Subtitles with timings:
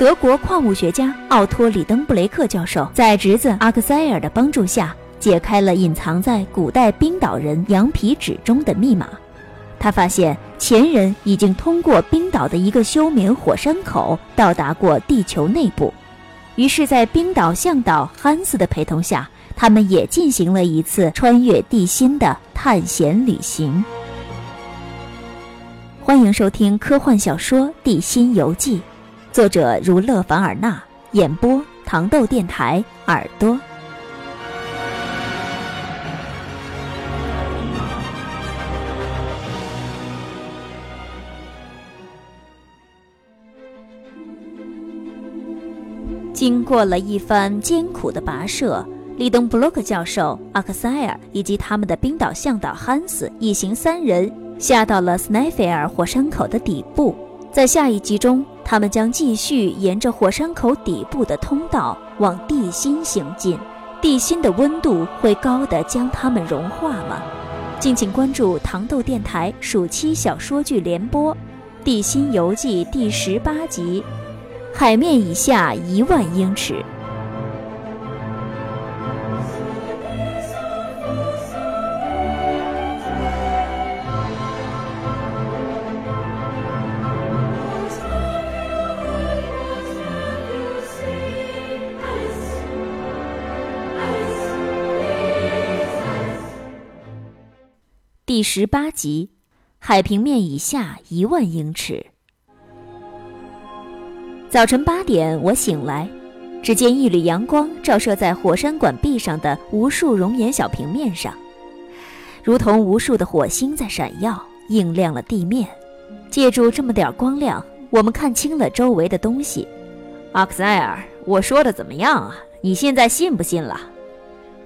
[0.00, 9.06] 德国矿物学家奥托·里登布雷克教授在侄子阿克塞尔的帮助下，解开了隐藏在古代冰岛人羊皮纸中的密码。
[9.78, 15.92] 他发现前人已经通过冰岛的一个休眠火山口到达过地球内部，
[16.56, 23.84] 于是，在冰岛向导汉斯的陪同下，他们也进行了一次穿越地心的探险旅行。
[26.02, 28.78] 欢迎收听科幻小说《地心游记》。
[29.32, 33.56] 作者如勒凡尔纳，演播糖豆电台耳朵。
[46.34, 48.84] 经过了一番艰苦的跋涉，
[49.16, 57.14] 利登布洛克教授、阿克塞尔以及他们的冰岛向导汉斯一行三人下到了斯奈菲尔火山口的底部。
[57.52, 58.44] 在下一集中。
[58.70, 63.58] 他们将继续沿着火山口底部的通道往地心行进，
[64.00, 67.20] 地心的温度会高的将它们融化吗？
[67.80, 71.34] 敬请关注糖豆电台暑期小说剧联播，
[71.82, 74.04] 《地心游记》第十八集，
[74.72, 76.76] 海面以下一万英尺。
[98.40, 99.28] 第十八集，
[99.78, 102.06] 海平面以下一万英尺。
[104.48, 106.08] 早晨八点，我醒来，
[106.62, 111.34] 只见一缕阳光照射在火山管壁上的无数熔岩小平面上，
[112.42, 115.68] 如同无数的火星在闪耀，映亮了地面。
[116.30, 119.68] 借助这么点光亮，我们看清了周围的东西。
[120.32, 122.34] 阿克塞尔，我说的怎么样啊？
[122.62, 123.78] 你现在信不信了？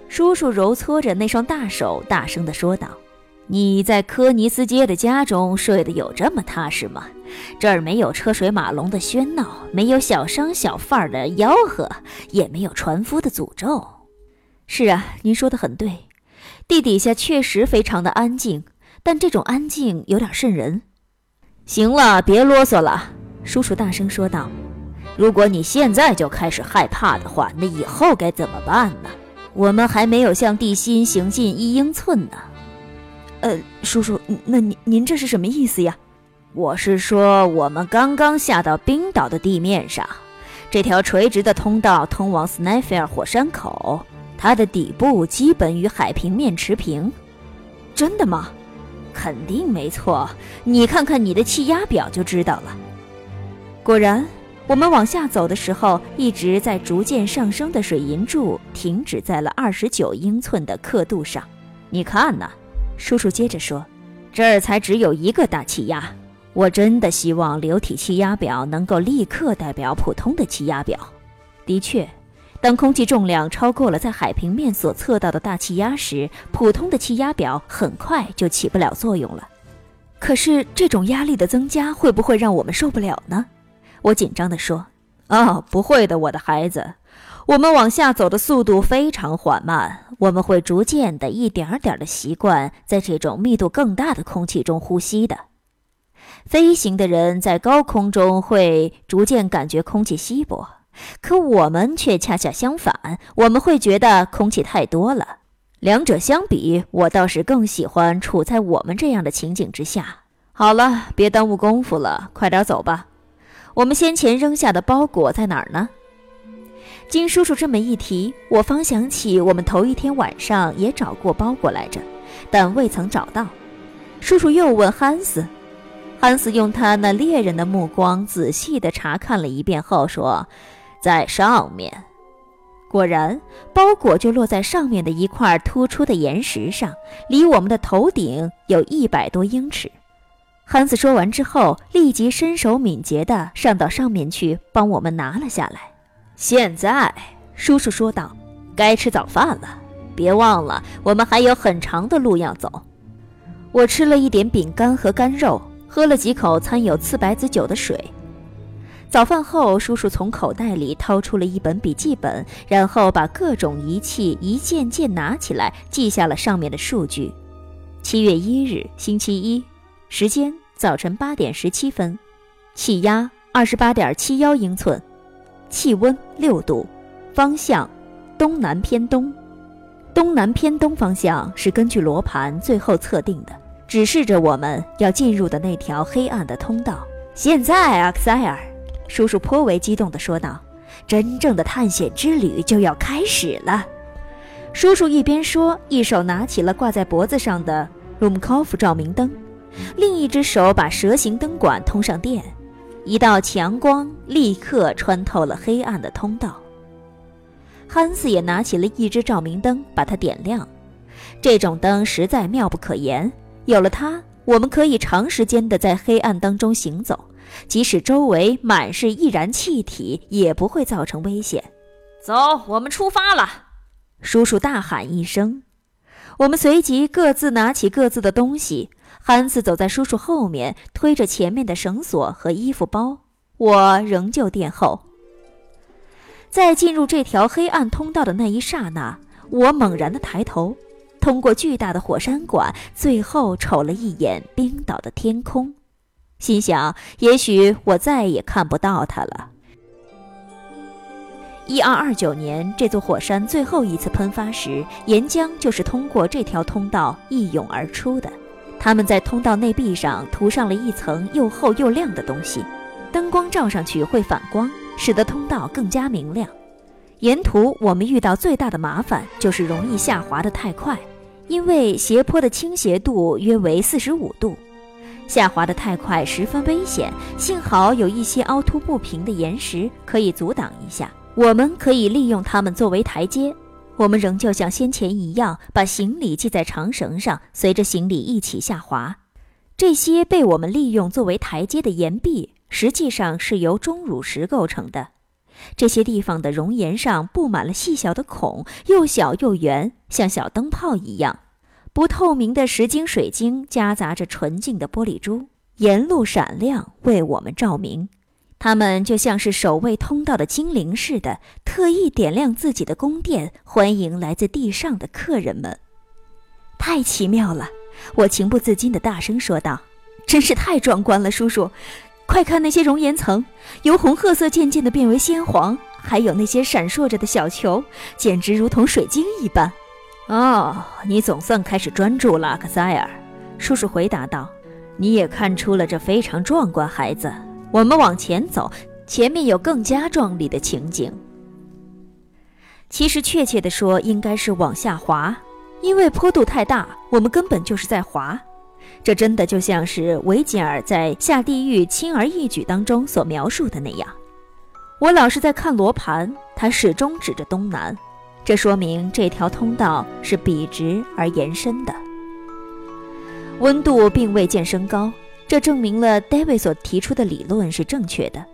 [0.08, 2.86] 叔叔揉搓着那双大手，大声地说道。
[3.46, 7.06] 你在科尼斯街的家中睡得有这么踏实吗？
[7.58, 11.90] 这儿没有车水马龙的喧闹，没有小商小贩的吆喝，
[12.30, 13.86] 也没有船夫的诅咒。
[14.66, 16.06] 是啊，您说的很对，
[16.66, 18.64] 地底下确实非常的安静，
[19.02, 20.80] 但这种安静有点渗人。
[21.66, 23.10] 行了，别啰嗦了，
[23.44, 24.48] 叔叔大声说道。
[25.18, 29.10] 如果你现在就开始害怕的话，那以后该怎么办呢？
[29.52, 32.38] 我们还没有向地心行进一英寸呢。
[33.44, 35.94] 呃，叔叔，那您您这是什么意思呀？
[36.54, 40.08] 我是说，我们刚刚下到冰岛的地面上，
[40.70, 44.00] 这条垂直的通道通往斯奈菲尔火山口，
[44.38, 47.12] 它的底部基本与海平面持平。
[47.94, 48.48] 真的吗？
[49.12, 50.26] 肯定没错，
[50.64, 52.74] 你看看你的气压表就知道了。
[53.82, 54.24] 果然，
[54.66, 61.44] 我们往下走的时候，一直在逐渐上升的水银柱停止在了二十九英寸的刻度上。
[61.90, 62.50] 你看呢？
[62.96, 63.84] 叔叔接着说
[64.32, 66.02] ：“这儿才只有一个大气压，
[66.52, 70.98] 我真的希望流体气压表能够立刻代表普通的气压表。
[71.66, 72.08] 的确，
[72.60, 79.48] 当空气重量超过了在海平面所测到的大气压时，普通的气压表很快就起不了作用了。
[80.18, 83.44] 可是这种压力的增加会不会让我们受不了呢？”
[84.02, 84.86] 我紧张地说
[85.28, 86.94] ：“哦，不会的，我的孩子。”
[87.46, 95.36] 我们往下走的速度非常缓慢，我们会逐渐的、一点点的习惯在这种密度更大的空气中呼吸的。
[96.46, 100.66] 飞行的人在高空中会逐渐感觉空气稀薄，
[101.20, 105.38] 可我们却恰恰相反，我们会觉得空气太多了。
[105.80, 110.20] 两者相比，我倒是更喜欢处在我们这样的情景之下。
[110.52, 113.08] 好了，别耽误功夫了，快点走吧。
[113.74, 115.90] 我们先前扔下的包裹在哪儿呢？
[117.14, 122.00] 经叔叔这么一提，我方想起我们头一天晚上也找过包裹来着，
[122.50, 123.46] 但未曾找到。
[124.18, 125.46] 叔叔又问汉斯，
[126.18, 130.44] 汉斯用他那猎人的目光仔细地查看了一遍后说
[131.00, 132.02] ：“在上面。”
[132.90, 133.40] 果然，
[133.72, 136.92] 包裹就落在上面的一块突出的岩石上，
[137.28, 139.88] 离我们的头顶有一百多英尺。
[140.64, 145.93] 汉斯说完之后，立即身手敏捷地上到上面去，帮我们拿了下来。
[146.36, 147.14] 现在，
[147.54, 148.34] 叔叔说道
[148.74, 149.80] ：“该吃早饭了，
[150.16, 152.82] 别忘了，我们还有很长的路要走。”
[153.72, 158.12] 我吃了一点饼干和干肉，喝了几口掺有刺白子酒的水。
[159.08, 167.32] 早饭后，叔叔从口袋里掏出了一本笔记本，然后把各种仪器一件件拿起来，记下了上面的数据：
[168.02, 169.64] 七月一日，星期一，
[170.08, 172.18] 时间早晨八点十七分，
[172.74, 175.00] 气压二十八点七幺英寸。
[175.74, 176.86] 气温六度，
[177.34, 177.90] 方向
[178.38, 179.34] 东南偏东。
[180.14, 183.52] 东南偏东方向是根据罗盘最后测定的，
[183.88, 187.04] 指示着我们要进入的那条黑暗的通道。
[187.34, 188.56] 现在，阿克塞尔，
[189.08, 190.60] 叔叔颇为激动地说道
[191.08, 193.84] ：“真正的探险之旅就要开始了。”
[194.72, 197.88] 叔叔一边说，一手拿起了挂在脖子上的
[198.20, 199.28] 鲁姆科夫照明灯，
[199.96, 202.44] 另一只手把蛇形灯管通上电，
[203.04, 206.58] 一道强光立刻穿透了黑暗的通道。
[207.86, 210.66] 汉斯也拿起了一只照明灯，把它点亮。
[211.40, 213.30] 这种灯实在妙不可言，
[213.66, 214.22] 有了它。
[214.46, 217.24] 我们可以长时间的在黑暗当中行走，
[217.66, 221.64] 即使周围满是易燃气体，也不会造成危险。
[222.22, 223.48] 走，我们出发了！
[224.20, 225.62] 叔叔大喊一声，
[226.38, 228.90] 我们随即各自拿起各自的东西。
[229.26, 233.20] 汉斯走在叔叔后面，推着前面的绳索和衣服包，
[233.56, 235.00] 我仍旧殿后。
[236.50, 239.18] 在进入这条黑暗通道的那一刹那，
[239.48, 240.76] 我猛然的抬头。
[241.22, 245.72] 通过巨大的火山管，最后瞅了一眼冰岛的天空，
[246.38, 249.48] 心想：也许我再也看不到它了。
[251.66, 258.30] 一二二九年，这座火山最后一次喷发时，岩浆就是通过这条通道一涌而出的。
[258.84, 262.62] 他们在通道内壁上涂上了一层又厚又亮的东西，
[263.10, 266.46] 灯光照上去会反光，使得通道更加明亮。
[267.20, 270.98] 沿途我们遇到最大的麻烦就是容易下滑的太快。
[271.48, 274.54] 因为斜坡的倾斜度约为四十五度，
[275.26, 277.10] 下滑的太快十分危险。
[277.38, 283.54] 幸好有一些凹凸不平的岩石可以阻挡一下，我们可以利用它们作为台阶。
[283.96, 289.18] 我们仍旧像先前一样，把行李系在长绳上，随着行李一起下滑。
[289.76, 295.08] 这些被我们利用作为台阶的岩壁，实际上是由钟乳石构成的。
[295.76, 301.38] 这些地方的熔岩上布满了细小的孔，又小又圆，像小灯泡一样。
[301.92, 308.08] 不透明的石晶水晶夹杂着纯净的玻璃珠，沿路闪亮，为我们照明。
[308.64, 315.78] 他们就像是守卫通道的精灵似的，特意点亮自己的宫殿，欢迎来自地上的客人们。
[316.78, 317.68] 太奇妙了！
[318.14, 319.82] 我情不自禁地大声说道
[320.26, 321.70] ：“真是太壮观了，叔叔！”
[322.24, 323.44] 快看那些熔岩层，
[323.82, 327.84] 由红褐色渐渐地变为鲜黄，还有那些闪烁着的小球，
[328.16, 329.70] 简直如同水晶一般。
[330.28, 333.10] 哦，你总算开始专注了，克塞尔。
[333.58, 334.48] 叔叔回答道
[334.96, 337.30] ：“你也看出了这非常壮观，孩子。
[337.74, 338.70] 我们往前走，
[339.04, 341.12] 前面有更加壮丽的情景。
[342.88, 345.36] 其实，确切地说，应该是往下滑，
[345.82, 348.40] 因为坡度太大，我们根本就是在滑。”
[349.02, 354.08] 这真的就像是维吉尔在下地狱轻而易举当中所描述的那样。
[355.00, 357.98] 我老是在看罗盘，它始终指着东南，
[358.44, 361.92] 这说明这条通道是笔直而延伸的。
[363.58, 365.10] 温度并未见升高，
[365.54, 368.44] 这证明了 David 所提出的理论是正确的。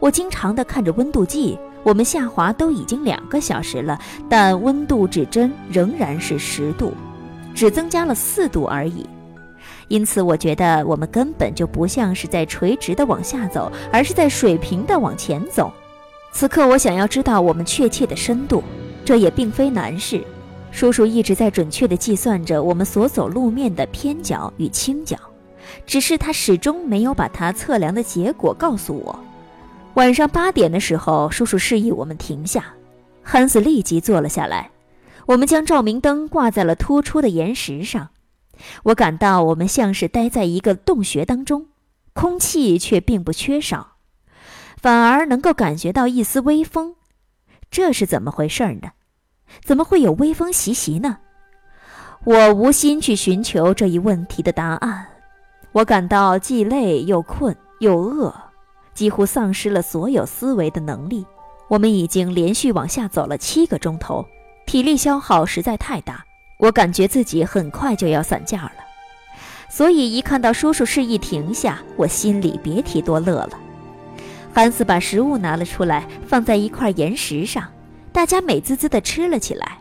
[0.00, 4.00] 我经常地看着温度计，我们下滑都已经两个小时了，
[4.30, 6.94] 但温度指针仍然是十度，
[7.54, 9.04] 只增加了四度而已。
[9.88, 15.70] 因此，我觉得我们根本就不像是在垂直的往下走，而是在水平的往前走。
[16.32, 18.64] 此刻，我想要知道我们确切的深度，
[19.04, 20.24] 这也并非难事。
[20.70, 25.14] 叔叔一直在准确地计算着我们所走路面的偏角与倾角，
[25.86, 29.18] 只是他始终没有把它测量的结果告诉我。
[29.94, 32.64] 晚上八点的时候，叔叔示意我们停下，
[33.22, 34.70] 汉斯立即坐了下来。
[35.26, 38.08] 我们将照明灯挂在了突出的岩石上。
[38.84, 41.66] 我感到我们像是待在一个洞穴当中，
[42.12, 43.96] 空气却并不缺少，
[44.80, 46.96] 反而能够感觉到一丝微风。
[47.70, 48.92] 这是怎么回事呢？
[49.62, 51.18] 怎么会有微风习习呢？
[52.24, 55.06] 我无心去寻求这一问题的答案。
[55.72, 58.34] 我感到既累又困又饿，
[58.94, 61.26] 几乎丧失了所有思维的能力。
[61.68, 64.26] 我们已经连续往下走了七个钟头，
[64.66, 66.22] 体力消耗实在太大。
[66.58, 68.72] 我感觉自己很快就要散架了，
[69.70, 73.58] 所以一看到叔叔示意停下，我心里别提多乐了。
[74.52, 77.66] 汉斯把食物拿了出来，放在一块岩石上，
[78.12, 79.78] 大家美滋滋地吃了起来。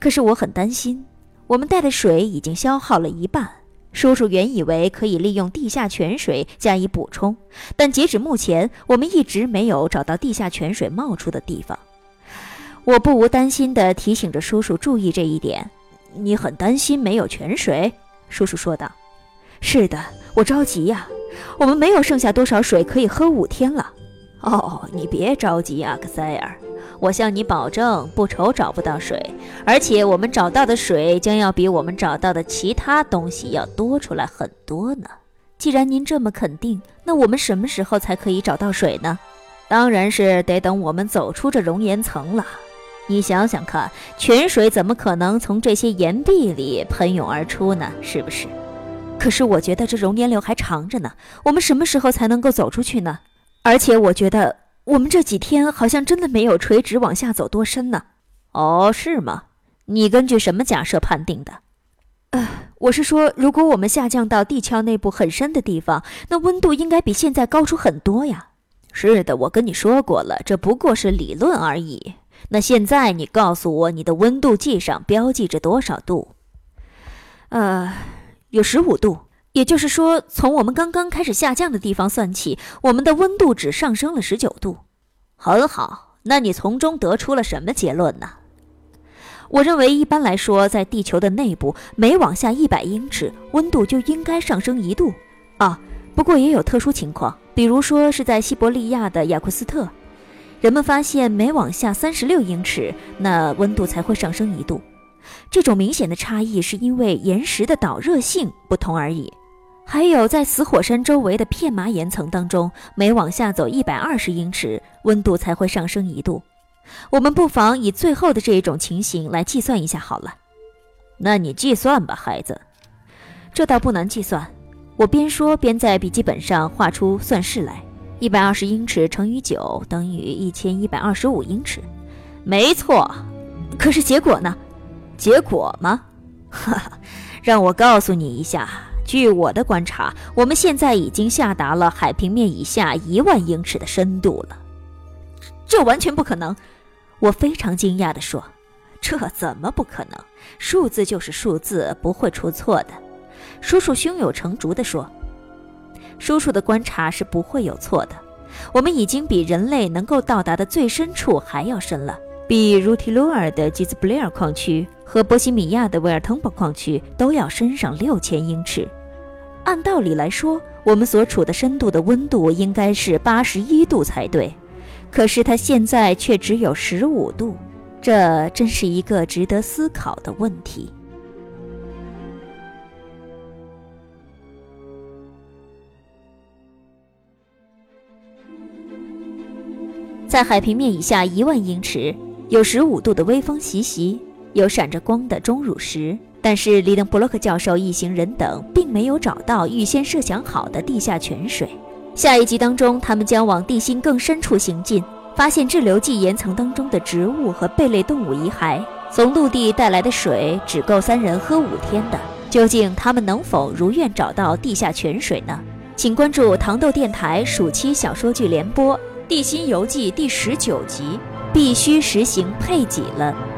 [0.00, 1.06] 可是我很担心，
[1.46, 3.48] 我们带的水已经消耗了一半。
[3.94, 7.34] 叔叔原以为可以利用地下泉水加以补充，
[7.76, 11.78] 但截止目前，我们一直没有找到地下泉水冒出的地方。
[12.84, 15.70] 我不无担心地提醒着叔叔注意这一点。
[16.12, 17.90] 你很担心没有泉水，
[18.28, 18.90] 叔叔说道。
[19.62, 19.98] “是的，
[20.34, 21.08] 我着急呀。
[21.58, 23.90] 我们没有剩下多少水可以喝五天了。
[24.40, 26.56] 哦，你别着急，阿克塞尔，
[27.00, 29.34] 我向你保证，不愁找不到水，
[29.64, 35.06] 而且我们找到的水将要比我们找到的其他东西要多出来很多呢。
[35.58, 39.18] 既然您这么肯定，那我们什么时候才可以找到水呢？
[39.68, 42.44] 当然是得等我们走出这熔岩层了。
[43.06, 47.90] 你想想看，泉水怎么可能从这些岩壁里喷涌而出呢？
[48.00, 48.46] 是不是？
[49.18, 51.12] 可是我觉得这熔岩流还长着呢，
[51.44, 53.20] 我们什么时候才能够走出去呢？
[53.62, 58.02] 而且我觉得我们这几天好像真的没有垂直往下走多深呢。
[58.52, 59.44] 哦，是吗？
[59.86, 61.52] 你根据什么假设判定的？
[62.30, 62.48] 呃，
[62.78, 68.48] 我是说，如果我们下降到地壳内部很深的地方，那温度应该比现在高出很多呀。
[68.92, 72.14] 是的，我跟你说过了，这不过是理论而已。
[72.50, 76.34] 那现在你告诉我，你的温度计上标记着多少度？
[77.48, 77.92] 呃，
[78.50, 79.18] 有十五度。
[79.54, 84.78] 也就是说，从我们刚刚开始下降的地方算起，我们的温度只上升了十九度。
[85.36, 88.28] 很好，那你从中得出了什么结论呢？
[89.50, 95.14] 我认为，一般来说，在地球的内部，每往下一百英尺，温度就应该上升一度。
[95.58, 95.78] 啊，
[96.16, 99.88] 不过也有特殊情况，比如说是在西伯利亚的雅库斯特，
[100.60, 104.80] 人们发现每往下三十六英尺，那温度才会上升一度。
[105.48, 109.32] 这种明显的差异是因为岩石的导热性不同而已。
[109.86, 116.42] 还有，在死火山周围的片麻岩层当中，每往下走一百二十英尺，温度才会上升一度。
[117.10, 120.34] 我们不妨以最后的这一种情形来计算一下好了。
[121.16, 122.60] 那你计算吧，孩子。
[123.52, 124.46] 这倒不难计算。
[124.96, 127.82] 我边说边在笔记本上画出算式来：
[128.18, 131.80] 一百二十英尺乘以九等于一千一百二十五英尺。
[132.42, 133.10] 没错。
[133.78, 134.56] 可是结果呢？
[135.16, 136.02] 结果吗？
[136.50, 136.98] 哈哈，
[137.42, 138.68] 让我告诉你一下。
[139.04, 144.58] 据我的观察，我们现在已经下达了海平面以下一万英尺的深度了。
[145.66, 146.54] 这完全不可能！
[147.20, 148.44] 我非常惊讶地说
[149.00, 150.18] ：“这怎么不可能？
[150.58, 152.88] 数字就是数字，不会出错的。”
[153.60, 155.10] 叔叔胸有成竹地说
[156.18, 158.16] ：“叔叔的观察是不会有错的。
[158.72, 168.88] 我们已经比人类能够到达的最深处还要深了，比如提鲁尔的吉兹布雷尔矿区。”和波西米亚的维尔滕堡矿区都要深上六千英尺。
[169.62, 174.52] 按道理来说，我们所处的深度的温度应该是八十一度才对，
[175.10, 177.54] 可是它现在却只有十五度，
[178.00, 180.90] 这真是一个值得思考的问题。
[190.26, 192.12] 在海平面以下一万英尺，
[192.54, 194.16] 有十五度的微风习习。
[194.52, 201.68] 有闪着光的钟乳石，但是里登布洛克教授一行人等并没有找到预先设想好的地下泉水。
[202.14, 205.02] 下一集当中，他们将往地心更深处行进，
[205.34, 208.80] 发现滞留纪岩层当中的植物和贝类动物遗骸。
[209.10, 212.20] 从陆地带来的水只够三人喝五天的。
[212.48, 215.58] 究竟他们能否如愿找到地下泉水呢？
[215.96, 218.96] 请关注糖豆电台暑期小说剧联播
[219.26, 221.18] 《地心游记》第十九集，
[221.54, 223.53] 必须实行配给了。